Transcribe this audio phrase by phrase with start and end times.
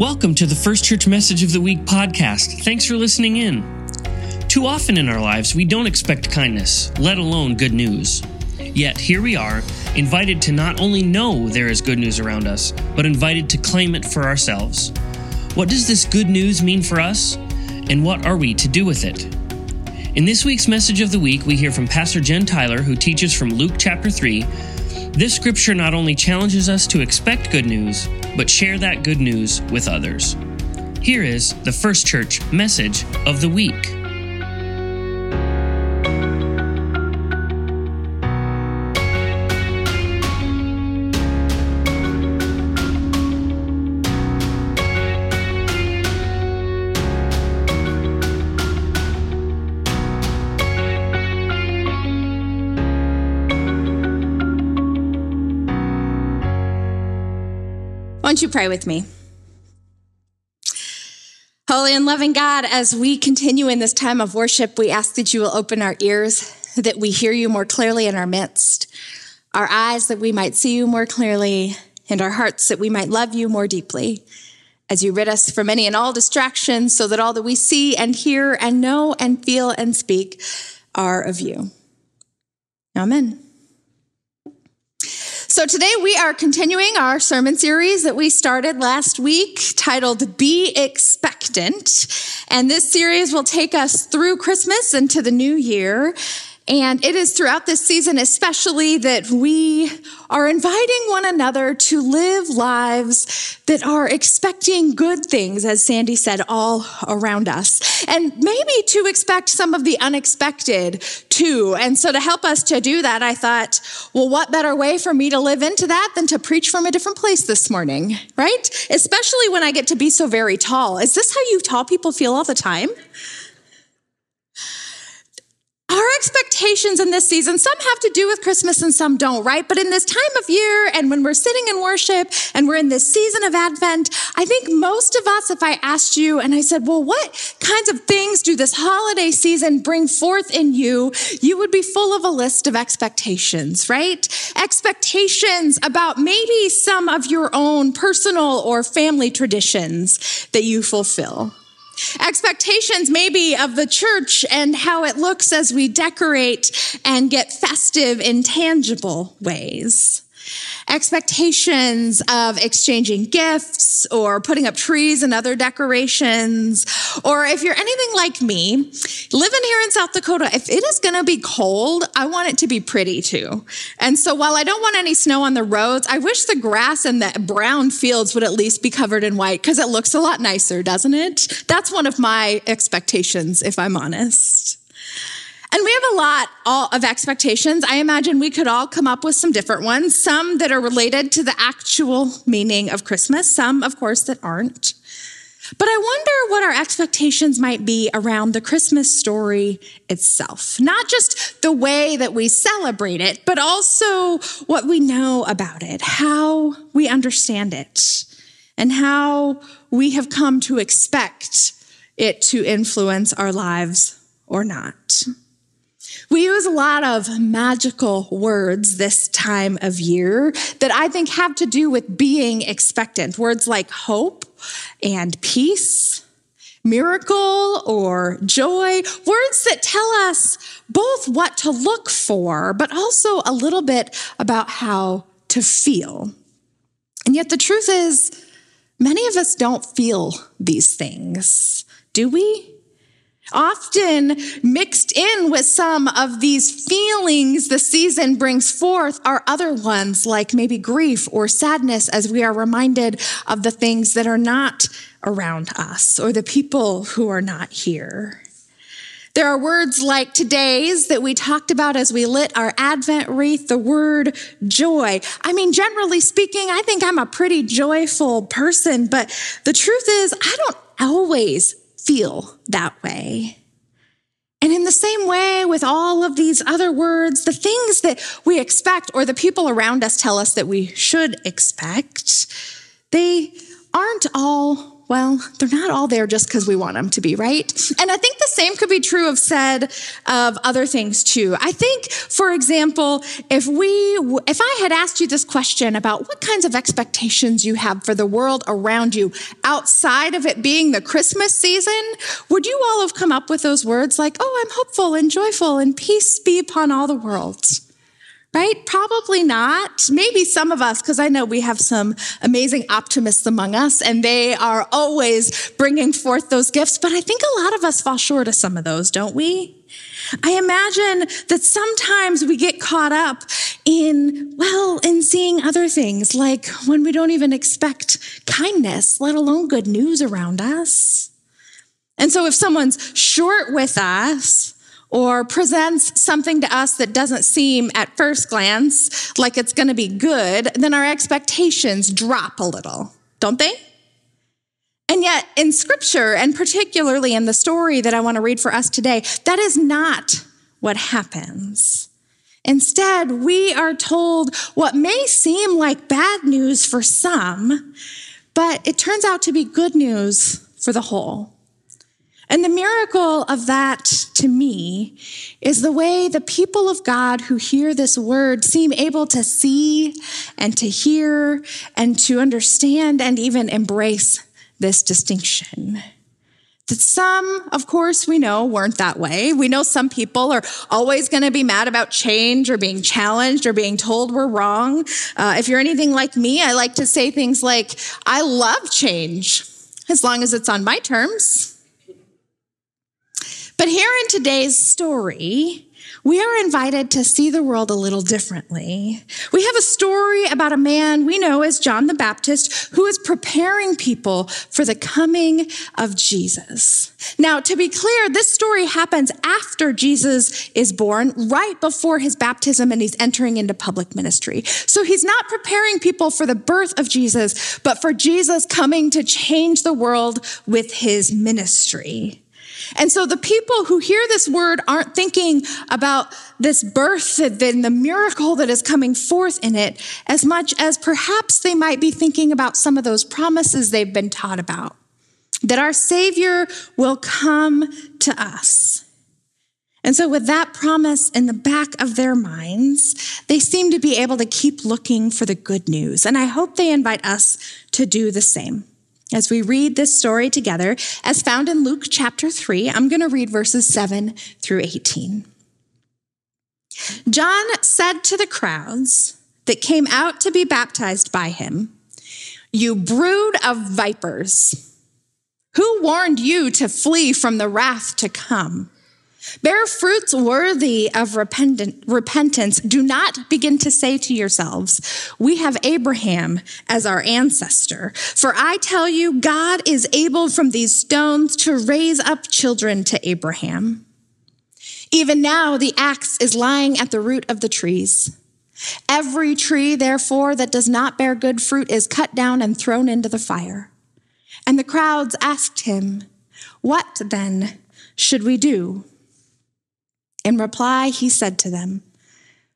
[0.00, 2.64] Welcome to the First Church Message of the Week podcast.
[2.64, 3.62] Thanks for listening in.
[4.48, 8.22] Too often in our lives, we don't expect kindness, let alone good news.
[8.58, 9.58] Yet here we are,
[9.94, 13.94] invited to not only know there is good news around us, but invited to claim
[13.94, 14.88] it for ourselves.
[15.52, 17.36] What does this good news mean for us?
[17.90, 19.24] And what are we to do with it?
[20.16, 23.36] In this week's message of the week, we hear from Pastor Jen Tyler, who teaches
[23.36, 24.44] from Luke chapter 3.
[25.12, 29.62] This scripture not only challenges us to expect good news, but share that good news
[29.72, 30.36] with others.
[31.02, 33.99] Here is the First Church message of the week.
[58.50, 59.04] Pray with me?
[61.68, 65.32] Holy and loving God, as we continue in this time of worship, we ask that
[65.32, 68.92] you will open our ears, that we hear you more clearly in our midst,
[69.54, 71.76] our eyes that we might see you more clearly,
[72.08, 74.24] and our hearts that we might love you more deeply.
[74.88, 77.96] As you rid us from any and all distractions, so that all that we see
[77.96, 80.42] and hear and know and feel and speak
[80.96, 81.70] are of you.
[82.96, 83.49] Amen.
[85.50, 90.72] So today we are continuing our sermon series that we started last week titled Be
[90.76, 92.06] Expectant.
[92.46, 96.14] And this series will take us through Christmas into the new year.
[96.70, 99.90] And it is throughout this season, especially, that we
[100.30, 106.42] are inviting one another to live lives that are expecting good things, as Sandy said,
[106.48, 108.04] all around us.
[108.06, 111.74] And maybe to expect some of the unexpected too.
[111.76, 113.80] And so, to help us to do that, I thought,
[114.14, 116.92] well, what better way for me to live into that than to preach from a
[116.92, 118.86] different place this morning, right?
[118.90, 120.98] Especially when I get to be so very tall.
[120.98, 122.90] Is this how you tall people feel all the time?
[125.90, 129.66] Our expectations in this season, some have to do with Christmas and some don't, right?
[129.66, 132.90] But in this time of year and when we're sitting in worship and we're in
[132.90, 136.60] this season of Advent, I think most of us, if I asked you and I
[136.60, 141.12] said, well, what kinds of things do this holiday season bring forth in you?
[141.40, 144.28] You would be full of a list of expectations, right?
[144.56, 151.52] Expectations about maybe some of your own personal or family traditions that you fulfill.
[152.20, 158.20] Expectations maybe of the church and how it looks as we decorate and get festive
[158.20, 160.22] in tangible ways
[160.88, 166.86] expectations of exchanging gifts or putting up trees and other decorations.
[167.24, 168.76] Or if you're anything like me,
[169.32, 172.58] living here in South Dakota, if it is going to be cold, I want it
[172.58, 173.64] to be pretty too.
[173.98, 177.04] And so while I don't want any snow on the roads, I wish the grass
[177.04, 180.20] and the brown fields would at least be covered in white because it looks a
[180.20, 181.64] lot nicer, doesn't it?
[181.68, 184.79] That's one of my expectations, if I'm honest.
[185.72, 186.48] And we have a lot
[186.94, 187.84] of expectations.
[187.84, 191.30] I imagine we could all come up with some different ones, some that are related
[191.32, 194.94] to the actual meaning of Christmas, some, of course, that aren't.
[195.78, 200.80] But I wonder what our expectations might be around the Christmas story itself.
[200.80, 206.02] Not just the way that we celebrate it, but also what we know about it,
[206.02, 208.24] how we understand it,
[208.76, 209.60] and how
[209.90, 211.74] we have come to expect
[212.16, 215.22] it to influence our lives or not.
[216.30, 221.56] We use a lot of magical words this time of year that I think have
[221.56, 223.36] to do with being expectant.
[223.36, 224.44] Words like hope
[225.02, 226.24] and peace,
[226.84, 230.56] miracle or joy, words that tell us
[230.88, 236.30] both what to look for, but also a little bit about how to feel.
[237.26, 238.30] And yet the truth is,
[239.00, 242.79] many of us don't feel these things, do we?
[243.52, 250.26] Often mixed in with some of these feelings the season brings forth are other ones
[250.26, 254.86] like maybe grief or sadness as we are reminded of the things that are not
[255.24, 258.40] around us or the people who are not here.
[259.34, 263.68] There are words like today's that we talked about as we lit our Advent wreath,
[263.68, 264.36] the word
[264.66, 265.20] joy.
[265.42, 269.30] I mean, generally speaking, I think I'm a pretty joyful person, but
[269.64, 273.58] the truth is, I don't always feel that way.
[274.62, 278.60] And in the same way, with all of these other words, the things that we
[278.60, 282.46] expect or the people around us tell us that we should expect,
[283.10, 283.52] they
[283.94, 287.68] aren't all well, they're not all there just because we want them to be, right?
[288.00, 289.92] And I think the same could be true of said
[290.26, 291.56] of other things too.
[291.60, 293.88] I think, for example, if we,
[294.46, 298.14] if I had asked you this question about what kinds of expectations you have for
[298.14, 299.32] the world around you
[299.64, 302.00] outside of it being the Christmas season,
[302.48, 305.78] would you all have come up with those words like, oh, I'm hopeful and joyful
[305.78, 307.66] and peace be upon all the world?
[308.52, 308.74] Right?
[308.84, 310.08] Probably not.
[310.10, 314.24] Maybe some of us, because I know we have some amazing optimists among us, and
[314.24, 316.98] they are always bringing forth those gifts.
[316.98, 319.76] But I think a lot of us fall short of some of those, don't we?
[320.44, 323.42] I imagine that sometimes we get caught up
[323.84, 329.68] in, well, in seeing other things, like when we don't even expect kindness, let alone
[329.68, 331.30] good news around us.
[332.18, 334.74] And so if someone's short with us,
[335.10, 339.94] or presents something to us that doesn't seem at first glance like it's going to
[339.94, 343.72] be good, then our expectations drop a little, don't they?
[345.08, 348.72] And yet, in scripture, and particularly in the story that I want to read for
[348.72, 350.44] us today, that is not
[350.78, 352.08] what happens.
[352.64, 357.94] Instead, we are told what may seem like bad news for some,
[358.54, 361.54] but it turns out to be good news for the whole.
[362.50, 364.04] And the miracle of that
[364.34, 365.16] to me
[365.60, 370.20] is the way the people of God who hear this word seem able to see
[370.58, 371.64] and to hear
[371.96, 374.42] and to understand and even embrace
[374.80, 376.02] this distinction.
[376.88, 379.52] That some, of course, we know weren't that way.
[379.52, 383.64] We know some people are always going to be mad about change or being challenged
[383.64, 385.04] or being told we're wrong.
[385.36, 387.92] Uh, if you're anything like me, I like to say things like,
[388.26, 389.64] I love change
[390.08, 391.79] as long as it's on my terms.
[393.80, 395.86] But here in today's story,
[396.22, 399.24] we are invited to see the world a little differently.
[399.54, 403.18] We have a story about a man we know as John the Baptist who is
[403.18, 407.12] preparing people for the coming of Jesus.
[407.38, 412.92] Now, to be clear, this story happens after Jesus is born, right before his baptism,
[412.92, 414.60] and he's entering into public ministry.
[414.66, 419.24] So he's not preparing people for the birth of Jesus, but for Jesus coming to
[419.24, 422.39] change the world with his ministry.
[422.96, 427.90] And so the people who hear this word aren't thinking about this birth and the
[427.90, 432.52] miracle that is coming forth in it as much as perhaps they might be thinking
[432.52, 434.96] about some of those promises they've been taught about.
[435.62, 436.66] That our Savior
[436.96, 437.88] will come
[438.20, 439.04] to us.
[440.02, 444.16] And so, with that promise in the back of their minds, they seem to be
[444.16, 446.24] able to keep looking for the good news.
[446.24, 447.58] And I hope they invite us
[447.92, 448.84] to do the same.
[449.32, 453.28] As we read this story together, as found in Luke chapter 3, I'm going to
[453.28, 454.30] read verses 7
[454.60, 455.44] through 18.
[457.28, 461.96] John said to the crowds that came out to be baptized by him,
[462.72, 464.96] You brood of vipers,
[465.76, 468.90] who warned you to flee from the wrath to come?
[469.62, 472.80] Bear fruits worthy of repentance.
[472.80, 478.12] Do not begin to say to yourselves, We have Abraham as our ancestor.
[478.14, 483.28] For I tell you, God is able from these stones to raise up children to
[483.28, 484.04] Abraham.
[485.10, 488.36] Even now, the axe is lying at the root of the trees.
[489.08, 493.28] Every tree, therefore, that does not bear good fruit is cut down and thrown into
[493.28, 493.90] the fire.
[494.66, 496.24] And the crowds asked him,
[496.82, 497.78] What then
[498.14, 499.04] should we do?
[500.44, 502.02] In reply, he said to them,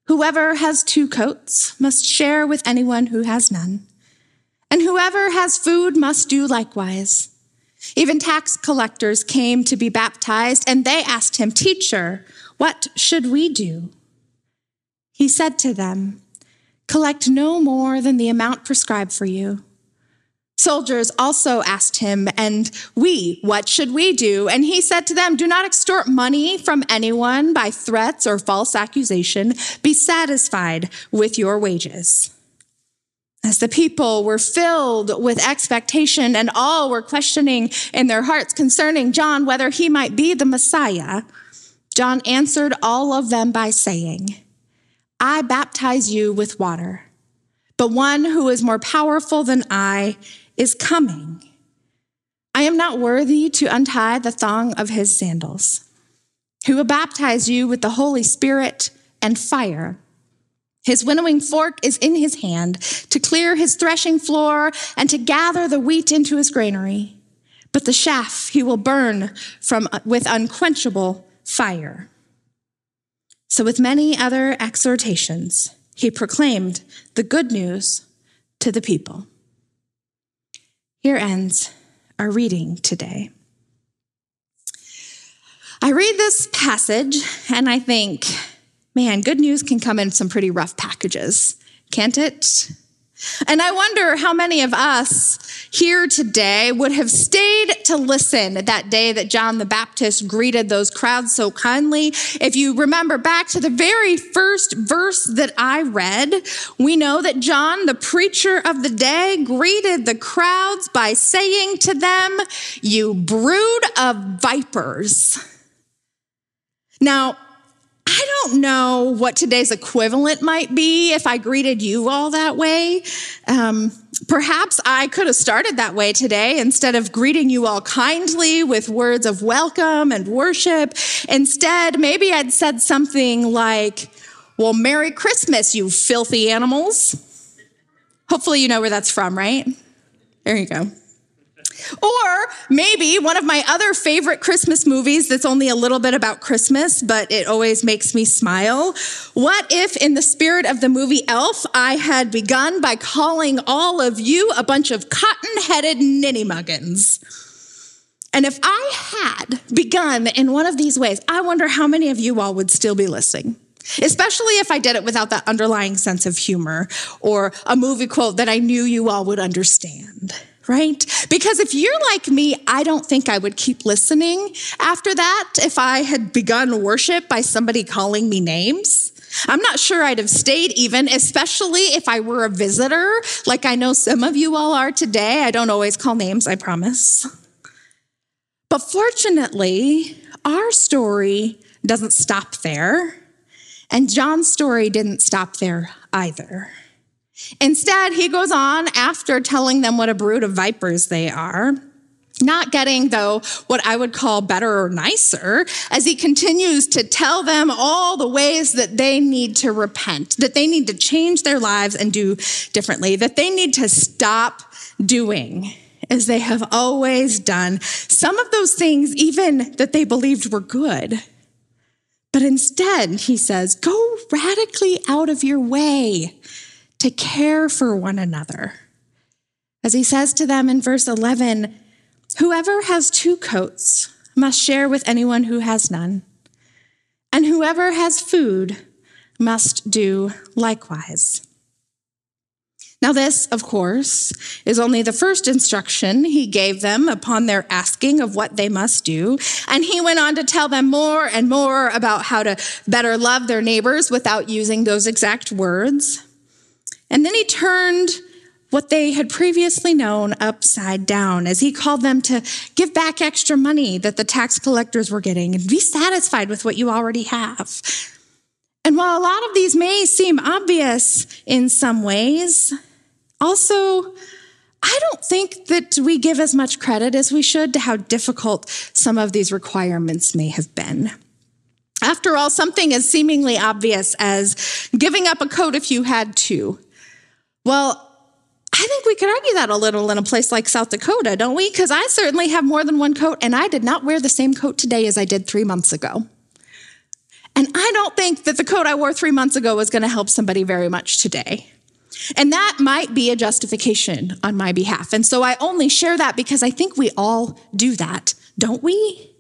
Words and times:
Whoever 0.07 0.57
has 0.57 0.83
two 0.83 1.09
coats 1.09 1.79
must 1.81 2.05
share 2.05 2.47
with 2.47 2.67
anyone 2.67 3.07
who 3.07 3.23
has 3.23 3.51
none, 3.51 3.87
and 4.71 4.83
whoever 4.83 5.31
has 5.31 5.57
food 5.57 5.97
must 5.97 6.29
do 6.29 6.47
likewise. 6.47 7.31
Even 7.97 8.19
tax 8.19 8.57
collectors 8.57 9.25
came 9.25 9.65
to 9.65 9.77
be 9.77 9.89
baptized, 9.89 10.65
and 10.67 10.85
they 10.85 11.03
asked 11.05 11.37
him, 11.37 11.51
Teacher, 11.51 12.25
what 12.59 12.89
should 12.97 13.31
we 13.31 13.49
do? 13.49 13.91
He 15.13 15.29
said 15.29 15.59
to 15.61 15.73
them, 15.73 16.23
Collect 16.87 17.29
no 17.29 17.61
more 17.61 18.01
than 18.01 18.17
the 18.17 18.29
amount 18.29 18.65
prescribed 18.65 19.13
for 19.13 19.25
you. 19.25 19.65
Soldiers 20.57 21.11
also 21.19 21.63
asked 21.63 21.99
him, 21.99 22.29
And 22.37 22.71
we, 22.95 23.41
what 23.43 23.69
should 23.69 23.93
we 23.93 24.13
do? 24.13 24.49
And 24.49 24.65
he 24.65 24.81
said 24.81 25.07
to 25.09 25.15
them, 25.15 25.37
Do 25.37 25.47
not 25.47 25.67
extort 25.67 26.07
money 26.07 26.59
from 26.59 26.85
anyone 26.89 27.53
by 27.53 27.71
threats 27.71 28.27
or 28.27 28.39
false 28.39 28.75
accusation. 28.75 29.55
Be 29.83 29.93
satisfied 29.93 30.91
with 31.11 31.39
your 31.39 31.59
wages. 31.59 32.35
As 33.45 33.59
the 33.59 33.69
people 33.69 34.25
were 34.25 34.39
filled 34.39 35.23
with 35.23 35.47
expectation 35.47 36.35
and 36.35 36.51
all 36.55 36.89
were 36.89 37.03
questioning 37.03 37.71
in 37.93 38.07
their 38.07 38.23
hearts 38.23 38.55
concerning 38.55 39.13
John 39.13 39.45
whether 39.45 39.69
he 39.69 39.91
might 39.91 40.17
be 40.17 40.33
the 40.33 40.47
Messiah, 40.47 41.23
John 41.95 42.23
answered 42.25 42.73
all 42.83 43.13
of 43.13 43.29
them 43.29 43.53
by 43.53 43.69
saying, 43.69 44.37
I 45.21 45.43
baptize 45.43 46.11
you 46.11 46.33
with 46.33 46.59
water, 46.59 47.11
but 47.77 47.91
one 47.91 48.25
who 48.25 48.49
is 48.49 48.63
more 48.63 48.79
powerful 48.79 49.45
than 49.45 49.63
I 49.69 50.17
is 50.57 50.75
coming. 50.75 51.43
I 52.55 52.63
am 52.63 52.77
not 52.77 52.99
worthy 52.99 53.51
to 53.51 53.67
untie 53.67 54.19
the 54.19 54.31
thong 54.31 54.75
of 54.75 54.91
his 54.91 55.17
sandals, 55.17 55.85
who 56.67 56.77
will 56.77 56.85
baptize 56.85 57.49
you 57.49 57.67
with 57.67 57.83
the 57.83 57.91
Holy 57.91 58.23
Spirit 58.23 58.91
and 59.21 59.39
fire. 59.39 59.99
His 60.85 61.05
winnowing 61.05 61.41
fork 61.41 61.79
is 61.83 61.97
in 61.99 62.15
his 62.15 62.43
hand 62.43 62.81
to 63.11 63.19
clear 63.19 63.57
his 63.57 63.75
threshing 63.75 64.19
floor 64.19 64.71
and 64.97 65.09
to 65.11 65.19
gather 65.19 65.67
the 65.67 65.81
wheat 65.81 66.13
into 66.13 66.37
his 66.37 66.51
granary. 66.51 67.17
But 67.73 67.87
the 67.87 67.93
chaff 67.93 68.49
he 68.49 68.63
will 68.63 68.77
burn 68.77 69.35
from, 69.61 69.89
with 70.05 70.27
unquenchable 70.29 71.27
fire. 71.45 72.09
So, 73.49 73.65
with 73.65 73.81
many 73.81 74.17
other 74.17 74.57
exhortations, 74.61 75.75
he 75.97 76.11
proclaimed 76.11 76.85
the 77.15 77.23
good 77.23 77.51
news 77.51 78.07
to 78.61 78.71
the 78.71 78.83
people. 78.83 79.27
Here 81.05 81.17
ends 81.19 81.71
our 82.19 82.31
reading 82.31 82.77
today. 82.77 83.29
I 85.83 85.93
read 85.93 86.17
this 86.17 86.49
passage 86.51 87.17
and 87.51 87.69
I 87.69 87.79
think, 87.79 88.25
man, 88.95 89.21
good 89.21 89.39
news 89.39 89.63
can 89.63 89.81
come 89.81 89.99
in 89.99 90.11
some 90.13 90.31
pretty 90.31 90.51
rough 90.51 90.79
packages, 90.79 91.57
can't 91.91 92.17
it? 92.17 92.71
And 93.47 93.61
I 93.61 93.73
wonder 93.73 94.17
how 94.17 94.33
many 94.33 94.63
of 94.63 94.75
us 94.75 95.39
here 95.71 96.07
today 96.07 96.73
would 96.73 96.93
have 96.93 97.11
stayed 97.11 97.85
to 97.85 97.97
listen 97.97 98.55
that 98.65 98.91
day 98.91 99.13
that 99.13 99.31
John 99.31 99.59
the 99.59 99.65
Baptist 99.65 100.29
greeted 100.29 100.69
those 100.69 100.91
crowds 100.91 101.35
so 101.35 101.51
kindly. 101.51 102.09
If 102.41 102.57
you 102.57 102.77
remember 102.77 103.19
back 103.19 103.49
to 103.49 103.61
the 103.61 103.71
very 103.71 104.17
first 104.17 104.77
verse 104.77 105.25
that 105.25 105.53
I 105.59 105.83
read, 105.83 106.33
we 106.79 106.97
know 106.97 107.23
that 107.23 107.41
John, 107.41 107.87
the 107.87 107.95
preacher 107.95 108.61
of 108.65 108.83
the 108.83 108.91
day, 108.91 109.43
greeted 109.45 110.07
the 110.07 110.15
crowds 110.15 110.89
by 110.89 111.15
saying 111.15 111.79
to 111.79 111.95
them, 111.95 112.39
You 112.83 113.15
brood 113.15 113.83
of 113.99 114.17
vipers. 114.41 115.39
Now, 117.01 117.37
I 118.17 118.27
don't 118.45 118.61
know 118.61 119.17
what 119.19 119.35
today's 119.35 119.73
equivalent 119.73 120.41
might 120.41 120.73
be 120.73 121.13
if 121.15 121.27
I 121.27 121.37
greeted 121.37 121.83
you 121.83 122.09
all 122.09 122.31
that 122.31 122.57
way. 122.57 123.03
Um, 123.49 123.91
perhaps 124.29 124.81
I 124.87 125.09
could 125.09 125.27
have 125.27 125.35
started 125.35 125.79
that 125.79 125.97
way 125.97 126.13
today 126.13 126.61
instead 126.61 126.95
of 126.95 127.11
greeting 127.11 127.51
you 127.51 127.67
all 127.67 127.81
kindly 127.81 128.63
with 128.63 128.89
words 128.89 129.27
of 129.27 129.43
welcome 129.43 130.13
and 130.13 130.29
worship. 130.29 130.95
Instead, 131.29 131.99
maybe 131.99 132.33
I'd 132.33 132.53
said 132.53 132.81
something 132.81 133.51
like, 133.53 134.09
Well, 134.57 134.75
Merry 134.75 135.11
Christmas, 135.11 135.75
you 135.75 135.91
filthy 135.91 136.53
animals. 136.53 137.17
Hopefully, 138.29 138.61
you 138.61 138.69
know 138.69 138.81
where 138.81 138.91
that's 138.91 139.11
from, 139.11 139.37
right? 139.37 139.67
There 140.45 140.57
you 140.57 140.67
go. 140.67 140.89
Or 142.03 142.49
maybe 142.71 143.19
one 143.19 143.37
of 143.37 143.45
my 143.45 143.63
other 143.69 143.95
favorite 143.95 144.41
Christmas 144.41 144.87
movies 144.87 145.29
that's 145.29 145.45
only 145.45 145.69
a 145.69 145.75
little 145.75 145.99
bit 145.99 146.15
about 146.15 146.41
Christmas, 146.41 147.03
but 147.03 147.31
it 147.31 147.47
always 147.47 147.85
makes 147.85 148.15
me 148.15 148.25
smile. 148.25 148.95
What 149.35 149.67
if, 149.71 149.97
in 149.97 150.15
the 150.15 150.23
spirit 150.23 150.67
of 150.67 150.81
the 150.81 150.89
movie 150.89 151.27
Elf, 151.29 151.65
I 151.75 151.95
had 151.95 152.31
begun 152.31 152.81
by 152.81 152.97
calling 152.97 153.59
all 153.67 154.01
of 154.01 154.21
you 154.21 154.51
a 154.57 154.65
bunch 154.65 154.91
of 154.91 155.09
cotton 155.11 155.63
headed 155.63 155.99
ninny 155.99 156.45
muggins? 156.45 157.21
And 158.33 158.45
if 158.45 158.59
I 158.63 158.91
had 158.93 159.61
begun 159.73 160.27
in 160.27 160.53
one 160.53 160.67
of 160.67 160.77
these 160.77 160.99
ways, 160.99 161.21
I 161.29 161.41
wonder 161.41 161.69
how 161.69 161.87
many 161.87 162.11
of 162.11 162.19
you 162.19 162.41
all 162.41 162.55
would 162.55 162.71
still 162.71 162.97
be 162.97 163.07
listening. 163.07 163.57
Especially 164.01 164.55
if 164.55 164.71
I 164.71 164.79
did 164.79 164.97
it 164.97 165.05
without 165.05 165.31
that 165.31 165.47
underlying 165.47 165.97
sense 165.97 166.25
of 166.27 166.39
humor 166.39 166.89
or 167.21 167.53
a 167.67 167.77
movie 167.77 168.07
quote 168.07 168.39
that 168.39 168.49
I 168.49 168.59
knew 168.59 168.83
you 168.83 169.11
all 169.11 169.27
would 169.27 169.39
understand 169.39 170.33
right? 170.67 171.05
Because 171.31 171.59
if 171.59 171.75
you're 171.75 171.99
like 172.13 172.29
me, 172.29 172.57
I 172.67 172.83
don't 172.83 173.05
think 173.05 173.29
I 173.29 173.39
would 173.39 173.57
keep 173.57 173.85
listening 173.85 174.55
after 174.81 175.15
that 175.15 175.51
if 175.59 175.79
I 175.79 176.01
had 176.01 176.33
begun 176.33 176.83
worship 176.83 177.29
by 177.29 177.41
somebody 177.41 177.85
calling 177.85 178.29
me 178.29 178.41
names. 178.41 179.13
I'm 179.49 179.61
not 179.61 179.81
sure 179.81 180.03
I'd 180.05 180.19
have 180.19 180.31
stayed 180.31 180.73
even, 180.79 181.09
especially 181.09 181.81
if 181.81 182.09
I 182.09 182.21
were 182.21 182.45
a 182.45 182.49
visitor, 182.49 183.23
like 183.47 183.65
I 183.65 183.75
know 183.75 183.93
some 183.93 184.23
of 184.23 184.37
you 184.37 184.55
all 184.55 184.75
are 184.75 184.93
today. 184.93 185.43
I 185.43 185.51
don't 185.51 185.71
always 185.71 185.97
call 185.97 186.15
names, 186.15 186.47
I 186.47 186.55
promise. 186.55 187.27
But 188.69 188.79
fortunately, 188.79 190.17
our 190.45 190.71
story 190.71 191.61
doesn't 191.85 192.13
stop 192.13 192.57
there, 192.59 193.17
and 193.91 194.13
John's 194.13 194.53
story 194.53 194.89
didn't 194.89 195.21
stop 195.21 195.57
there 195.57 195.91
either. 196.13 196.71
Instead, 197.61 198.13
he 198.13 198.29
goes 198.29 198.51
on 198.53 198.89
after 198.97 199.41
telling 199.41 199.81
them 199.81 199.97
what 199.97 200.09
a 200.09 200.15
brood 200.15 200.45
of 200.45 200.53
vipers 200.53 201.07
they 201.09 201.29
are. 201.29 201.75
Not 202.43 202.73
getting, 202.73 203.11
though, 203.11 203.43
what 203.69 203.87
I 203.87 203.97
would 203.97 204.13
call 204.13 204.41
better 204.41 204.83
or 204.83 204.89
nicer, 204.89 205.67
as 205.91 206.05
he 206.05 206.17
continues 206.17 206.89
to 206.89 207.05
tell 207.05 207.45
them 207.45 207.71
all 207.71 208.17
the 208.17 208.29
ways 208.29 208.73
that 208.73 208.97
they 208.97 209.21
need 209.21 209.57
to 209.57 209.71
repent, 209.71 210.37
that 210.39 210.55
they 210.55 210.67
need 210.67 210.89
to 210.89 210.95
change 210.95 211.45
their 211.45 211.61
lives 211.61 211.95
and 211.95 212.13
do 212.13 212.37
differently, 212.73 213.15
that 213.17 213.37
they 213.37 213.51
need 213.51 213.75
to 213.75 213.89
stop 213.89 214.63
doing 215.05 215.73
as 216.11 216.27
they 216.27 216.41
have 216.41 216.67
always 216.73 217.39
done. 217.39 217.81
Some 217.81 218.39
of 218.39 218.51
those 218.51 218.75
things, 218.75 219.15
even 219.15 219.73
that 219.77 219.93
they 219.93 220.05
believed 220.05 220.53
were 220.53 220.61
good. 220.61 221.23
But 222.33 222.43
instead, 222.43 223.11
he 223.21 223.37
says, 223.37 223.77
go 223.77 224.17
radically 224.33 224.99
out 225.09 225.29
of 225.29 225.45
your 225.45 225.61
way 225.61 226.35
to 227.05 227.11
care 227.11 227.69
for 227.69 227.95
one 227.95 228.19
another. 228.19 228.73
As 229.85 229.93
he 229.93 230.03
says 230.03 230.33
to 230.33 230.47
them 230.47 230.71
in 230.71 230.81
verse 230.81 231.07
11, 231.07 231.75
whoever 232.39 232.81
has 232.85 233.11
two 233.11 233.37
coats 233.37 234.09
must 234.35 234.59
share 234.59 234.89
with 234.89 235.07
anyone 235.07 235.45
who 235.45 235.59
has 235.59 235.91
none, 235.91 236.23
and 237.31 237.45
whoever 237.45 237.93
has 237.93 238.23
food 238.23 238.87
must 239.39 239.91
do 239.91 240.31
likewise. 240.57 241.47
Now, 243.03 243.13
this, 243.13 243.49
of 243.49 243.63
course, 243.63 244.33
is 244.65 244.79
only 244.79 245.03
the 245.03 245.13
first 245.13 245.47
instruction 245.47 246.25
he 246.25 246.47
gave 246.47 246.81
them 246.81 247.11
upon 247.11 247.45
their 247.45 247.67
asking 247.69 248.23
of 248.23 248.35
what 248.35 248.57
they 248.57 248.71
must 248.71 249.05
do. 249.05 249.37
And 249.69 249.85
he 249.85 250.01
went 250.01 250.21
on 250.21 250.37
to 250.37 250.43
tell 250.43 250.71
them 250.71 250.89
more 250.89 251.27
and 251.27 251.51
more 251.51 251.91
about 251.91 252.23
how 252.23 252.43
to 252.45 252.57
better 252.89 253.19
love 253.19 253.47
their 253.47 253.61
neighbors 253.61 254.11
without 254.11 254.49
using 254.49 254.85
those 254.85 255.07
exact 255.07 255.53
words. 255.53 256.27
And 257.15 257.25
then 257.25 257.33
he 257.33 257.45
turned 257.45 258.11
what 258.71 258.91
they 258.91 259.13
had 259.13 259.31
previously 259.31 259.95
known 259.95 260.35
upside 260.41 261.07
down 261.07 261.47
as 261.47 261.61
he 261.61 261.71
called 261.71 262.03
them 262.03 262.21
to 262.23 262.43
give 262.75 262.93
back 262.93 263.21
extra 263.21 263.57
money 263.57 263.99
that 263.99 264.17
the 264.17 264.25
tax 264.25 264.59
collectors 264.59 265.13
were 265.13 265.21
getting 265.21 265.55
and 265.55 265.65
be 265.69 265.79
satisfied 265.79 266.49
with 266.49 266.65
what 266.65 266.77
you 266.77 266.91
already 266.91 267.23
have. 267.23 267.81
And 268.85 268.97
while 268.97 269.17
a 269.17 269.23
lot 269.23 269.49
of 269.49 269.55
these 269.55 269.77
may 269.77 270.05
seem 270.07 270.41
obvious 270.41 271.29
in 271.47 271.69
some 271.69 272.03
ways, 272.03 272.75
also, 273.41 274.13
I 274.83 274.99
don't 275.01 275.25
think 275.25 275.67
that 275.67 275.97
we 276.03 276.19
give 276.19 276.41
as 276.41 276.53
much 276.53 276.81
credit 276.81 277.15
as 277.15 277.31
we 277.31 277.43
should 277.43 277.73
to 277.75 277.79
how 277.79 277.97
difficult 277.97 278.69
some 278.93 279.19
of 279.19 279.31
these 279.31 279.53
requirements 279.53 280.35
may 280.35 280.49
have 280.49 280.75
been. 280.75 281.13
After 282.03 282.37
all, 282.37 282.51
something 282.51 282.93
as 282.93 283.09
seemingly 283.09 283.57
obvious 283.57 284.17
as 284.19 284.91
giving 284.99 285.29
up 285.29 285.41
a 285.41 285.47
coat 285.47 285.77
if 285.77 285.93
you 285.93 286.03
had 286.03 286.35
to 286.37 286.81
well, 287.65 288.11
I 288.73 288.87
think 288.87 289.07
we 289.07 289.15
could 289.15 289.29
argue 289.29 289.55
that 289.55 289.71
a 289.71 289.77
little 289.77 290.11
in 290.11 290.19
a 290.19 290.23
place 290.23 290.51
like 290.51 290.69
South 290.69 290.91
Dakota, 290.91 291.37
don't 291.37 291.55
we? 291.55 291.71
Because 291.71 291.91
I 291.91 292.03
certainly 292.09 292.49
have 292.49 292.65
more 292.65 292.85
than 292.85 292.99
one 292.99 293.15
coat, 293.15 293.39
and 293.41 293.55
I 293.55 293.69
did 293.69 293.85
not 293.85 294.05
wear 294.05 294.21
the 294.21 294.29
same 294.29 294.53
coat 294.53 294.79
today 294.79 295.07
as 295.07 295.17
I 295.17 295.25
did 295.25 295.47
three 295.47 295.65
months 295.65 295.93
ago. 295.93 296.27
And 297.57 297.69
I 297.75 297.91
don't 297.95 298.17
think 298.17 298.45
that 298.45 298.57
the 298.57 298.65
coat 298.65 298.87
I 298.87 298.97
wore 298.97 299.13
three 299.13 299.31
months 299.31 299.55
ago 299.55 299.77
was 299.77 299.91
going 299.91 300.03
to 300.03 300.09
help 300.09 300.29
somebody 300.29 300.65
very 300.65 300.89
much 300.89 301.19
today. 301.19 301.71
And 302.37 302.53
that 302.53 302.79
might 302.81 303.15
be 303.15 303.31
a 303.31 303.37
justification 303.37 304.39
on 304.43 304.57
my 304.57 304.73
behalf. 304.73 305.13
And 305.13 305.25
so 305.25 305.43
I 305.43 305.57
only 305.61 305.89
share 305.89 306.17
that 306.17 306.37
because 306.37 306.63
I 306.63 306.71
think 306.71 306.97
we 306.97 307.11
all 307.17 307.59
do 307.75 307.95
that, 307.97 308.35
don't 308.59 308.83
we? 308.83 309.34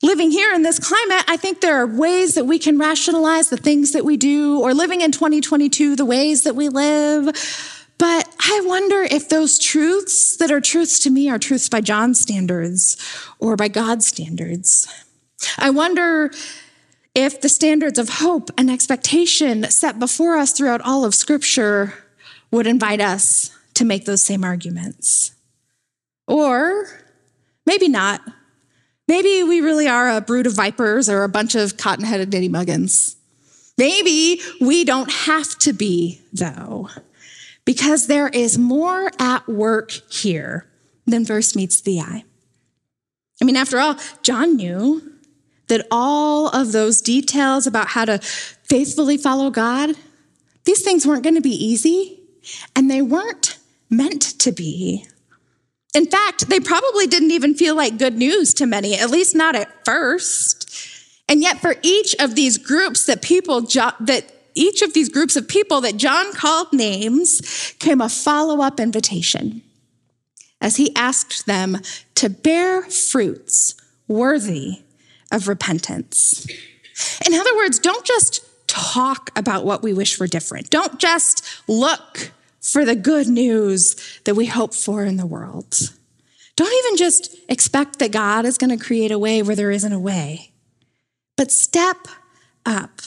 Living 0.00 0.30
here 0.30 0.54
in 0.54 0.62
this 0.62 0.78
climate, 0.78 1.24
I 1.26 1.36
think 1.36 1.60
there 1.60 1.76
are 1.76 1.86
ways 1.86 2.34
that 2.34 2.44
we 2.44 2.60
can 2.60 2.78
rationalize 2.78 3.50
the 3.50 3.56
things 3.56 3.92
that 3.92 4.04
we 4.04 4.16
do, 4.16 4.60
or 4.60 4.72
living 4.72 5.00
in 5.00 5.10
2022, 5.10 5.96
the 5.96 6.04
ways 6.04 6.44
that 6.44 6.54
we 6.54 6.68
live. 6.68 7.26
But 7.98 8.32
I 8.38 8.62
wonder 8.64 9.02
if 9.02 9.28
those 9.28 9.58
truths 9.58 10.36
that 10.36 10.52
are 10.52 10.60
truths 10.60 11.00
to 11.00 11.10
me 11.10 11.28
are 11.28 11.38
truths 11.38 11.68
by 11.68 11.80
John's 11.80 12.20
standards 12.20 12.96
or 13.40 13.56
by 13.56 13.66
God's 13.66 14.06
standards. 14.06 14.86
I 15.58 15.70
wonder 15.70 16.30
if 17.16 17.40
the 17.40 17.48
standards 17.48 17.98
of 17.98 18.08
hope 18.08 18.50
and 18.56 18.70
expectation 18.70 19.64
set 19.64 19.98
before 19.98 20.36
us 20.36 20.52
throughout 20.52 20.80
all 20.82 21.04
of 21.04 21.14
Scripture 21.14 21.92
would 22.52 22.68
invite 22.68 23.00
us 23.00 23.50
to 23.74 23.84
make 23.84 24.04
those 24.04 24.22
same 24.22 24.44
arguments. 24.44 25.32
Or 26.28 26.86
maybe 27.66 27.88
not. 27.88 28.20
Maybe 29.08 29.42
we 29.42 29.62
really 29.62 29.88
are 29.88 30.08
a 30.08 30.20
brood 30.20 30.46
of 30.46 30.54
vipers 30.54 31.08
or 31.08 31.24
a 31.24 31.28
bunch 31.28 31.54
of 31.54 31.78
cotton 31.78 32.04
headed 32.04 32.32
ninny 32.32 32.48
muggins. 32.48 33.16
Maybe 33.78 34.40
we 34.60 34.84
don't 34.84 35.10
have 35.10 35.56
to 35.60 35.72
be, 35.72 36.20
though, 36.32 36.90
because 37.64 38.06
there 38.06 38.28
is 38.28 38.58
more 38.58 39.10
at 39.18 39.48
work 39.48 39.92
here 40.10 40.66
than 41.06 41.24
first 41.24 41.56
meets 41.56 41.80
the 41.80 42.00
eye. 42.00 42.24
I 43.40 43.44
mean, 43.44 43.56
after 43.56 43.78
all, 43.78 43.96
John 44.22 44.56
knew 44.56 45.12
that 45.68 45.86
all 45.90 46.48
of 46.48 46.72
those 46.72 47.00
details 47.00 47.66
about 47.66 47.88
how 47.88 48.04
to 48.04 48.18
faithfully 48.18 49.16
follow 49.16 49.50
God, 49.50 49.94
these 50.64 50.82
things 50.82 51.06
weren't 51.06 51.22
going 51.22 51.36
to 51.36 51.40
be 51.40 51.64
easy, 51.64 52.20
and 52.74 52.90
they 52.90 53.00
weren't 53.00 53.58
meant 53.88 54.22
to 54.40 54.52
be. 54.52 55.06
In 55.98 56.06
fact, 56.06 56.48
they 56.48 56.60
probably 56.60 57.08
didn't 57.08 57.32
even 57.32 57.54
feel 57.54 57.74
like 57.74 57.98
good 57.98 58.16
news 58.16 58.54
to 58.54 58.66
many, 58.66 58.94
at 58.94 59.10
least 59.10 59.34
not 59.34 59.56
at 59.56 59.84
first. 59.84 60.70
And 61.28 61.42
yet, 61.42 61.60
for 61.60 61.74
each 61.82 62.14
of 62.20 62.36
these 62.36 62.56
groups 62.56 63.04
that 63.06 63.20
people, 63.20 63.62
that 63.62 64.22
each 64.54 64.80
of 64.80 64.94
these 64.94 65.08
groups 65.08 65.34
of 65.34 65.48
people 65.48 65.80
that 65.80 65.96
John 65.96 66.32
called 66.32 66.72
names 66.72 67.74
came 67.80 68.00
a 68.00 68.08
follow 68.08 68.62
up 68.62 68.78
invitation. 68.78 69.62
as 70.60 70.76
he 70.76 70.94
asked 70.96 71.46
them 71.46 71.78
to 72.16 72.28
bear 72.28 72.82
fruits 72.82 73.74
worthy 74.06 74.82
of 75.30 75.48
repentance. 75.48 76.46
In 77.26 77.34
other 77.34 77.54
words, 77.56 77.78
don't 77.78 78.04
just 78.04 78.44
talk 78.66 79.30
about 79.36 79.64
what 79.64 79.82
we 79.82 79.92
wish 79.92 80.18
were 80.18 80.26
different. 80.26 80.70
Don't 80.70 80.98
just 80.98 81.44
look 81.68 82.32
for 82.60 82.84
the 82.84 82.96
good 82.96 83.28
news 83.28 84.20
that 84.24 84.34
we 84.34 84.46
hope 84.46 84.74
for 84.74 85.04
in 85.04 85.16
the 85.16 85.26
world. 85.26 85.92
Don't 86.56 86.84
even 86.84 86.96
just 86.96 87.36
expect 87.48 87.98
that 88.00 88.10
God 88.10 88.44
is 88.44 88.58
going 88.58 88.76
to 88.76 88.84
create 88.84 89.12
a 89.12 89.18
way 89.18 89.42
where 89.42 89.56
there 89.56 89.70
isn't 89.70 89.92
a 89.92 90.00
way, 90.00 90.52
but 91.36 91.52
step 91.52 92.08
up. 92.66 93.00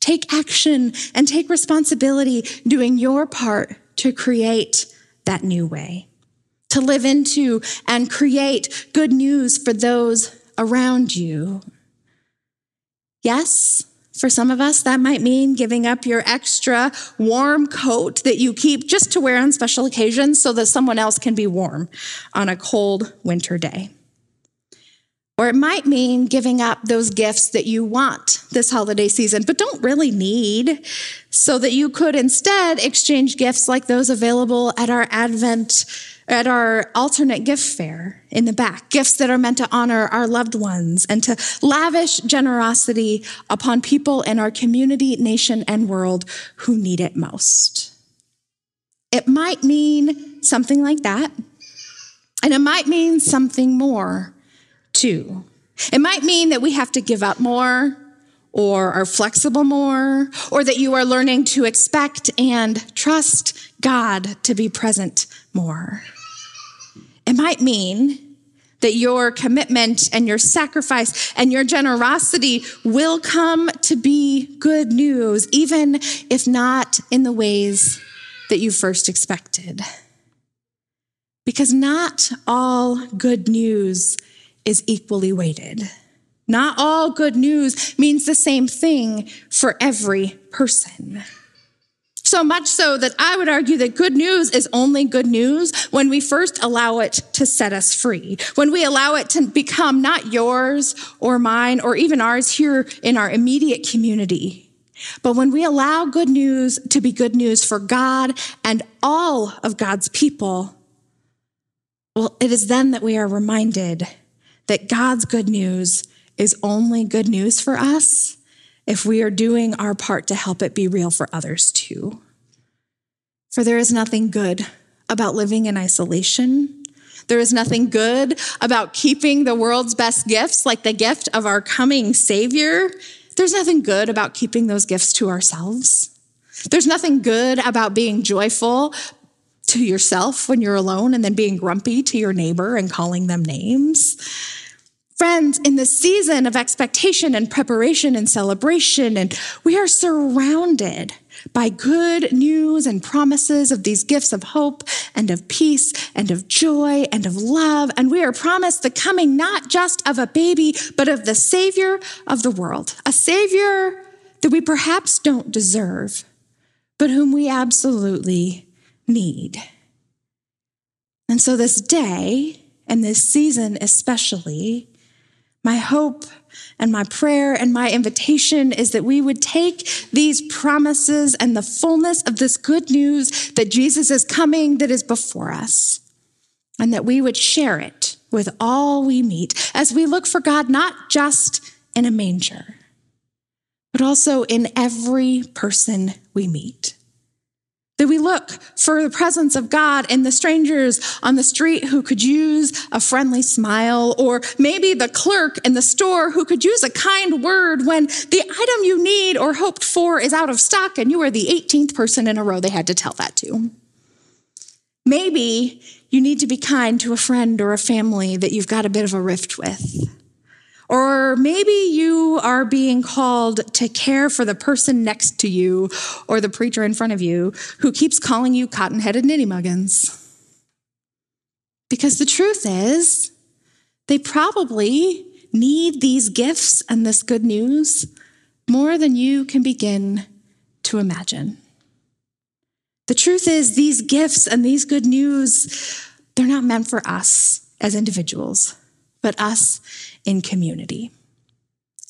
Take 0.00 0.32
action 0.32 0.92
and 1.14 1.28
take 1.28 1.50
responsibility 1.50 2.42
doing 2.66 2.98
your 2.98 3.26
part 3.26 3.76
to 3.96 4.12
create 4.12 4.86
that 5.24 5.42
new 5.42 5.66
way, 5.66 6.08
to 6.70 6.80
live 6.80 7.04
into 7.04 7.60
and 7.86 8.10
create 8.10 8.88
good 8.94 9.12
news 9.12 9.58
for 9.58 9.72
those 9.72 10.34
around 10.56 11.14
you. 11.14 11.60
Yes, 13.22 13.84
for 14.18 14.28
some 14.30 14.50
of 14.50 14.60
us, 14.60 14.82
that 14.82 15.00
might 15.00 15.20
mean 15.20 15.54
giving 15.54 15.86
up 15.86 16.06
your 16.06 16.22
extra 16.26 16.92
warm 17.18 17.66
coat 17.66 18.22
that 18.24 18.38
you 18.38 18.52
keep 18.52 18.86
just 18.86 19.12
to 19.12 19.20
wear 19.20 19.38
on 19.38 19.52
special 19.52 19.86
occasions 19.86 20.40
so 20.40 20.52
that 20.52 20.66
someone 20.66 20.98
else 20.98 21.18
can 21.18 21.34
be 21.34 21.46
warm 21.46 21.88
on 22.34 22.48
a 22.48 22.56
cold 22.56 23.12
winter 23.22 23.58
day. 23.58 23.90
Or 25.38 25.48
it 25.48 25.54
might 25.54 25.86
mean 25.86 26.26
giving 26.26 26.60
up 26.60 26.82
those 26.82 27.10
gifts 27.10 27.50
that 27.50 27.64
you 27.64 27.84
want 27.84 28.42
this 28.50 28.72
holiday 28.72 29.06
season, 29.06 29.44
but 29.46 29.56
don't 29.56 29.80
really 29.80 30.10
need, 30.10 30.84
so 31.30 31.58
that 31.60 31.72
you 31.72 31.88
could 31.88 32.16
instead 32.16 32.80
exchange 32.80 33.36
gifts 33.36 33.68
like 33.68 33.86
those 33.86 34.10
available 34.10 34.72
at 34.76 34.90
our 34.90 35.06
Advent 35.10 35.84
at 36.26 36.46
our 36.46 36.90
alternate 36.94 37.44
gift 37.44 37.62
fair 37.62 38.22
in 38.30 38.44
the 38.44 38.52
back, 38.52 38.90
gifts 38.90 39.16
that 39.16 39.30
are 39.30 39.38
meant 39.38 39.56
to 39.56 39.68
honor 39.72 40.08
our 40.08 40.26
loved 40.26 40.54
ones 40.54 41.06
and 41.08 41.22
to 41.22 41.34
lavish 41.62 42.18
generosity 42.18 43.24
upon 43.48 43.80
people 43.80 44.20
in 44.22 44.38
our 44.38 44.50
community, 44.50 45.16
nation, 45.16 45.64
and 45.66 45.88
world 45.88 46.26
who 46.56 46.76
need 46.76 47.00
it 47.00 47.16
most. 47.16 47.94
It 49.10 49.26
might 49.26 49.64
mean 49.64 50.42
something 50.42 50.82
like 50.82 51.02
that, 51.02 51.32
and 52.42 52.52
it 52.52 52.58
might 52.58 52.86
mean 52.86 53.20
something 53.20 53.78
more 53.78 54.34
It 55.04 56.00
might 56.00 56.22
mean 56.22 56.48
that 56.50 56.62
we 56.62 56.72
have 56.72 56.92
to 56.92 57.00
give 57.00 57.22
up 57.22 57.40
more 57.40 57.96
or 58.52 58.92
are 58.92 59.06
flexible 59.06 59.62
more, 59.62 60.30
or 60.50 60.64
that 60.64 60.78
you 60.78 60.94
are 60.94 61.04
learning 61.04 61.44
to 61.44 61.64
expect 61.64 62.30
and 62.38 62.94
trust 62.96 63.56
God 63.80 64.42
to 64.42 64.54
be 64.54 64.68
present 64.68 65.26
more. 65.52 66.02
It 67.26 67.36
might 67.36 67.60
mean 67.60 68.36
that 68.80 68.94
your 68.94 69.30
commitment 69.30 70.08
and 70.12 70.26
your 70.26 70.38
sacrifice 70.38 71.32
and 71.36 71.52
your 71.52 71.62
generosity 71.62 72.64
will 72.84 73.20
come 73.20 73.68
to 73.82 73.96
be 73.96 74.56
good 74.58 74.92
news, 74.92 75.46
even 75.52 75.96
if 76.30 76.46
not 76.46 77.00
in 77.10 77.24
the 77.24 77.32
ways 77.32 78.00
that 78.48 78.58
you 78.58 78.70
first 78.70 79.08
expected. 79.08 79.82
Because 81.44 81.72
not 81.72 82.30
all 82.46 83.06
good 83.08 83.48
news 83.48 84.16
is 84.68 84.84
equally 84.86 85.32
weighted. 85.32 85.90
Not 86.46 86.76
all 86.78 87.10
good 87.10 87.36
news 87.36 87.98
means 87.98 88.26
the 88.26 88.34
same 88.34 88.68
thing 88.68 89.28
for 89.50 89.76
every 89.80 90.38
person. 90.50 91.24
So 92.22 92.44
much 92.44 92.66
so 92.66 92.98
that 92.98 93.14
I 93.18 93.38
would 93.38 93.48
argue 93.48 93.78
that 93.78 93.96
good 93.96 94.14
news 94.14 94.50
is 94.50 94.68
only 94.70 95.04
good 95.04 95.26
news 95.26 95.86
when 95.86 96.10
we 96.10 96.20
first 96.20 96.62
allow 96.62 96.98
it 96.98 97.14
to 97.32 97.46
set 97.46 97.72
us 97.72 97.94
free, 97.94 98.36
when 98.54 98.70
we 98.70 98.84
allow 98.84 99.14
it 99.14 99.30
to 99.30 99.46
become 99.46 100.02
not 100.02 100.30
yours 100.30 100.94
or 101.20 101.38
mine 101.38 101.80
or 101.80 101.96
even 101.96 102.20
ours 102.20 102.50
here 102.52 102.86
in 103.02 103.16
our 103.16 103.30
immediate 103.30 103.88
community, 103.90 104.68
but 105.22 105.34
when 105.36 105.50
we 105.50 105.64
allow 105.64 106.04
good 106.04 106.28
news 106.28 106.78
to 106.90 107.00
be 107.00 107.12
good 107.12 107.34
news 107.34 107.64
for 107.64 107.78
God 107.78 108.38
and 108.62 108.82
all 109.02 109.54
of 109.62 109.78
God's 109.78 110.08
people, 110.08 110.74
well, 112.14 112.36
it 112.40 112.52
is 112.52 112.66
then 112.66 112.90
that 112.90 113.02
we 113.02 113.16
are 113.16 113.26
reminded 113.26 114.06
that 114.68 114.88
God's 114.88 115.24
good 115.24 115.48
news 115.48 116.04
is 116.36 116.56
only 116.62 117.04
good 117.04 117.28
news 117.28 117.60
for 117.60 117.76
us 117.76 118.36
if 118.86 119.04
we 119.04 119.22
are 119.22 119.30
doing 119.30 119.74
our 119.74 119.94
part 119.94 120.26
to 120.28 120.34
help 120.34 120.62
it 120.62 120.74
be 120.74 120.88
real 120.88 121.10
for 121.10 121.28
others 121.32 121.72
too. 121.72 122.22
For 123.50 123.64
there 123.64 123.78
is 123.78 123.92
nothing 123.92 124.30
good 124.30 124.66
about 125.08 125.34
living 125.34 125.66
in 125.66 125.76
isolation. 125.76 126.84
There 127.26 127.38
is 127.38 127.52
nothing 127.52 127.90
good 127.90 128.40
about 128.60 128.94
keeping 128.94 129.44
the 129.44 129.54
world's 129.54 129.94
best 129.94 130.26
gifts, 130.26 130.64
like 130.64 130.84
the 130.84 130.92
gift 130.92 131.28
of 131.34 131.44
our 131.44 131.60
coming 131.60 132.14
Savior. 132.14 132.90
There's 133.36 133.52
nothing 133.52 133.82
good 133.82 134.08
about 134.08 134.34
keeping 134.34 134.66
those 134.66 134.86
gifts 134.86 135.12
to 135.14 135.28
ourselves. 135.28 136.18
There's 136.70 136.86
nothing 136.86 137.22
good 137.22 137.58
about 137.66 137.94
being 137.94 138.22
joyful 138.22 138.94
to 139.68 139.84
yourself 139.84 140.48
when 140.48 140.60
you're 140.60 140.74
alone 140.74 141.14
and 141.14 141.24
then 141.24 141.34
being 141.34 141.56
grumpy 141.56 142.02
to 142.02 142.18
your 142.18 142.32
neighbor 142.32 142.76
and 142.76 142.90
calling 142.90 143.26
them 143.26 143.44
names. 143.44 144.16
Friends, 145.18 145.58
in 145.64 145.74
this 145.74 145.98
season 145.98 146.46
of 146.46 146.54
expectation 146.54 147.34
and 147.34 147.50
preparation 147.50 148.14
and 148.14 148.30
celebration, 148.30 149.16
and 149.16 149.36
we 149.64 149.76
are 149.76 149.88
surrounded 149.88 151.12
by 151.52 151.68
good 151.68 152.30
news 152.30 152.86
and 152.86 153.02
promises 153.02 153.72
of 153.72 153.82
these 153.82 154.04
gifts 154.04 154.32
of 154.32 154.44
hope 154.44 154.84
and 155.16 155.28
of 155.28 155.48
peace 155.48 155.92
and 156.14 156.30
of 156.30 156.46
joy 156.46 157.04
and 157.10 157.26
of 157.26 157.36
love. 157.36 157.90
And 157.96 158.12
we 158.12 158.22
are 158.22 158.32
promised 158.32 158.84
the 158.84 158.90
coming 158.90 159.36
not 159.36 159.68
just 159.68 160.06
of 160.08 160.20
a 160.20 160.28
baby, 160.28 160.76
but 160.96 161.08
of 161.08 161.24
the 161.24 161.34
Savior 161.34 161.98
of 162.28 162.44
the 162.44 162.52
world, 162.52 162.94
a 163.04 163.10
Savior 163.10 164.04
that 164.42 164.50
we 164.50 164.60
perhaps 164.60 165.18
don't 165.18 165.50
deserve, 165.50 166.22
but 166.96 167.10
whom 167.10 167.32
we 167.32 167.48
absolutely 167.48 168.67
need. 169.08 169.62
And 171.28 171.40
so 171.40 171.56
this 171.56 171.80
day 171.80 172.60
and 172.86 173.02
this 173.02 173.22
season 173.22 173.76
especially, 173.80 174.88
my 175.64 175.76
hope 175.76 176.24
and 176.78 176.90
my 176.92 177.04
prayer 177.04 177.52
and 177.54 177.72
my 177.72 177.90
invitation 177.90 178.72
is 178.72 178.92
that 178.92 179.04
we 179.04 179.20
would 179.20 179.42
take 179.42 179.86
these 180.12 180.40
promises 180.42 181.34
and 181.34 181.56
the 181.56 181.62
fullness 181.62 182.22
of 182.22 182.36
this 182.36 182.56
good 182.56 182.90
news 182.90 183.50
that 183.52 183.70
Jesus 183.70 184.10
is 184.10 184.24
coming 184.24 184.78
that 184.78 184.90
is 184.90 185.02
before 185.02 185.52
us, 185.52 186.00
and 186.78 186.92
that 186.92 187.04
we 187.04 187.20
would 187.20 187.36
share 187.36 187.78
it 187.78 188.16
with 188.30 188.48
all 188.60 189.04
we 189.04 189.22
meet 189.22 189.70
as 189.74 189.92
we 189.92 190.06
look 190.06 190.26
for 190.26 190.40
God 190.40 190.68
not 190.68 191.10
just 191.10 191.60
in 191.94 192.04
a 192.04 192.10
manger, 192.10 192.76
but 193.92 194.00
also 194.00 194.44
in 194.44 194.68
every 194.76 195.42
person 195.54 196.14
we 196.34 196.46
meet. 196.46 196.94
That 197.98 198.08
we 198.08 198.18
look 198.18 198.50
for 198.76 199.02
the 199.02 199.10
presence 199.10 199.56
of 199.56 199.70
God 199.70 200.08
in 200.08 200.22
the 200.22 200.30
strangers 200.30 201.18
on 201.20 201.34
the 201.34 201.42
street 201.42 201.84
who 201.84 202.00
could 202.00 202.22
use 202.22 202.86
a 202.92 203.00
friendly 203.00 203.42
smile, 203.42 204.14
or 204.18 204.40
maybe 204.56 204.94
the 204.94 205.08
clerk 205.08 205.58
in 205.64 205.74
the 205.74 205.82
store 205.82 206.30
who 206.30 206.44
could 206.44 206.64
use 206.64 206.84
a 206.84 206.90
kind 206.90 207.42
word 207.42 207.84
when 207.86 208.06
the 208.06 208.40
item 208.40 208.84
you 208.84 209.02
need 209.02 209.36
or 209.36 209.54
hoped 209.54 209.82
for 209.82 210.20
is 210.20 210.32
out 210.32 210.48
of 210.48 210.60
stock 210.60 210.96
and 210.96 211.10
you 211.10 211.20
are 211.22 211.30
the 211.30 211.46
18th 211.46 211.92
person 211.94 212.28
in 212.28 212.38
a 212.38 212.44
row 212.44 212.60
they 212.60 212.70
had 212.70 212.86
to 212.86 212.94
tell 212.94 213.14
that 213.14 213.34
to. 213.36 213.70
Maybe 215.04 215.82
you 216.10 216.20
need 216.20 216.38
to 216.40 216.46
be 216.46 216.56
kind 216.56 217.00
to 217.00 217.12
a 217.12 217.16
friend 217.16 217.60
or 217.60 217.72
a 217.72 217.78
family 217.78 218.36
that 218.36 218.52
you've 218.52 218.68
got 218.68 218.86
a 218.86 218.90
bit 218.90 219.04
of 219.04 219.12
a 219.12 219.20
rift 219.20 219.58
with. 219.58 220.08
Or 220.88 221.36
maybe 221.36 221.90
you 221.92 222.40
are 222.42 222.64
being 222.64 223.02
called 223.02 223.74
to 223.74 223.88
care 223.88 224.30
for 224.30 224.44
the 224.44 224.54
person 224.54 225.04
next 225.04 225.38
to 225.40 225.48
you 225.48 225.90
or 226.26 226.40
the 226.40 226.48
preacher 226.48 226.82
in 226.82 226.94
front 226.94 227.12
of 227.12 227.20
you 227.20 227.52
who 227.80 227.92
keeps 227.92 228.18
calling 228.18 228.54
you 228.54 228.66
cotton 228.66 229.00
headed 229.00 229.24
ninny 229.24 229.44
muggins. 229.44 230.14
Because 231.90 232.18
the 232.18 232.26
truth 232.26 232.64
is, 232.66 233.32
they 234.06 234.18
probably 234.18 235.26
need 235.52 236.00
these 236.00 236.28
gifts 236.28 236.82
and 236.88 237.04
this 237.04 237.22
good 237.22 237.44
news 237.44 238.06
more 238.68 238.98
than 238.98 239.16
you 239.16 239.44
can 239.44 239.62
begin 239.62 240.26
to 240.84 240.98
imagine. 240.98 241.58
The 243.06 243.14
truth 243.14 243.48
is, 243.48 243.74
these 243.74 244.02
gifts 244.02 244.46
and 244.46 244.64
these 244.64 244.84
good 244.84 245.06
news, 245.06 246.06
they're 246.34 246.46
not 246.46 246.64
meant 246.64 246.88
for 246.88 247.06
us 247.06 247.66
as 247.80 247.94
individuals, 247.94 248.74
but 249.22 249.38
us 249.40 249.80
in 250.24 250.42
community. 250.42 251.10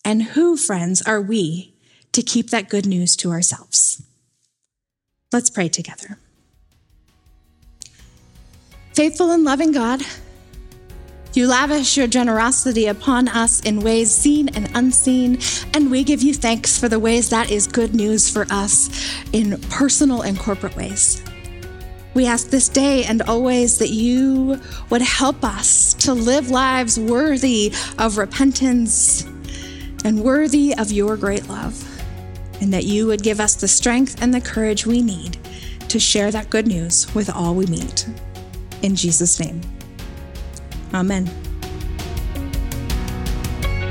And 0.05 0.23
who, 0.23 0.57
friends, 0.57 1.03
are 1.03 1.21
we 1.21 1.75
to 2.13 2.23
keep 2.23 2.51
that 2.51 2.69
good 2.69 2.87
news 2.87 3.17
to 3.17 3.31
ourselves? 3.31 4.03
Let's 5.33 5.51
pray 5.51 5.69
together. 5.69 6.19
Faithful 8.95 9.31
and 9.31 9.45
loving 9.45 9.73
God, 9.73 10.03
you 11.35 11.47
lavish 11.47 11.97
your 11.97 12.07
generosity 12.07 12.87
upon 12.87 13.29
us 13.29 13.61
in 13.61 13.81
ways 13.81 14.11
seen 14.11 14.49
and 14.57 14.69
unseen, 14.75 15.39
and 15.75 15.91
we 15.91 16.03
give 16.03 16.23
you 16.23 16.35
thanks 16.35 16.79
for 16.79 16.89
the 16.89 16.99
ways 16.99 17.31
that 17.31 17.51
is 17.51 17.67
good 17.67 17.95
news 17.95 18.29
for 18.31 18.47
us 18.51 18.91
in 19.33 19.61
personal 19.71 20.23
and 20.23 20.39
corporate 20.39 20.75
ways. 20.75 21.23
We 22.19 22.27
ask 22.27 22.49
this 22.49 22.69
day 22.69 23.05
and 23.05 23.23
always 23.23 23.79
that 23.79 23.91
you 23.91 24.61
would 24.91 25.03
help 25.03 25.45
us 25.45 25.95
to 25.95 26.13
live 26.13 26.51
lives 26.51 26.99
worthy 26.99 27.73
of 27.97 28.19
repentance 28.19 29.23
and 30.05 30.25
worthy 30.25 30.75
of 30.77 30.91
your 30.91 31.17
great 31.17 31.49
love, 31.49 31.81
and 32.61 32.73
that 32.73 32.83
you 32.83 33.07
would 33.07 33.23
give 33.23 33.39
us 33.39 33.55
the 33.55 33.69
strength 33.69 34.21
and 34.21 34.35
the 34.35 34.41
courage 34.41 34.85
we 34.85 35.01
need 35.01 35.39
to 35.89 36.01
share 36.01 36.33
that 36.33 36.51
good 36.51 36.67
news 36.67 37.07
with 37.15 37.31
all 37.31 37.55
we 37.55 37.67
meet. 37.67 38.09
In 38.83 38.97
Jesus' 38.97 39.39
name, 39.39 39.61
Amen. 40.93 41.27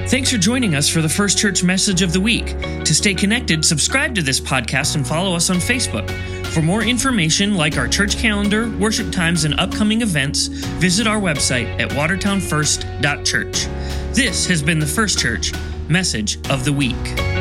Thanks 0.07 0.31
for 0.31 0.37
joining 0.37 0.75
us 0.75 0.89
for 0.89 1.01
the 1.01 1.07
First 1.07 1.37
Church 1.37 1.63
Message 1.63 2.01
of 2.01 2.11
the 2.11 2.19
Week. 2.19 2.59
To 2.83 2.93
stay 2.93 3.13
connected, 3.13 3.63
subscribe 3.63 4.15
to 4.15 4.21
this 4.21 4.41
podcast 4.41 4.97
and 4.97 5.07
follow 5.07 5.33
us 5.33 5.49
on 5.49 5.57
Facebook. 5.57 6.36
For 6.53 6.61
more 6.61 6.81
information, 6.81 7.55
like 7.55 7.77
our 7.77 7.87
church 7.87 8.17
calendar, 8.17 8.69
worship 8.79 9.11
times, 9.11 9.43
and 9.43 9.59
upcoming 9.59 10.01
events, 10.01 10.47
visit 10.47 11.05
our 11.05 11.19
website 11.19 11.67
at 11.79 11.89
watertownfirst.church. 11.91 13.67
This 14.15 14.47
has 14.47 14.63
been 14.63 14.79
the 14.79 14.87
First 14.87 15.19
Church 15.19 15.53
Message 15.87 16.37
of 16.49 16.65
the 16.65 16.73
Week. 16.73 17.36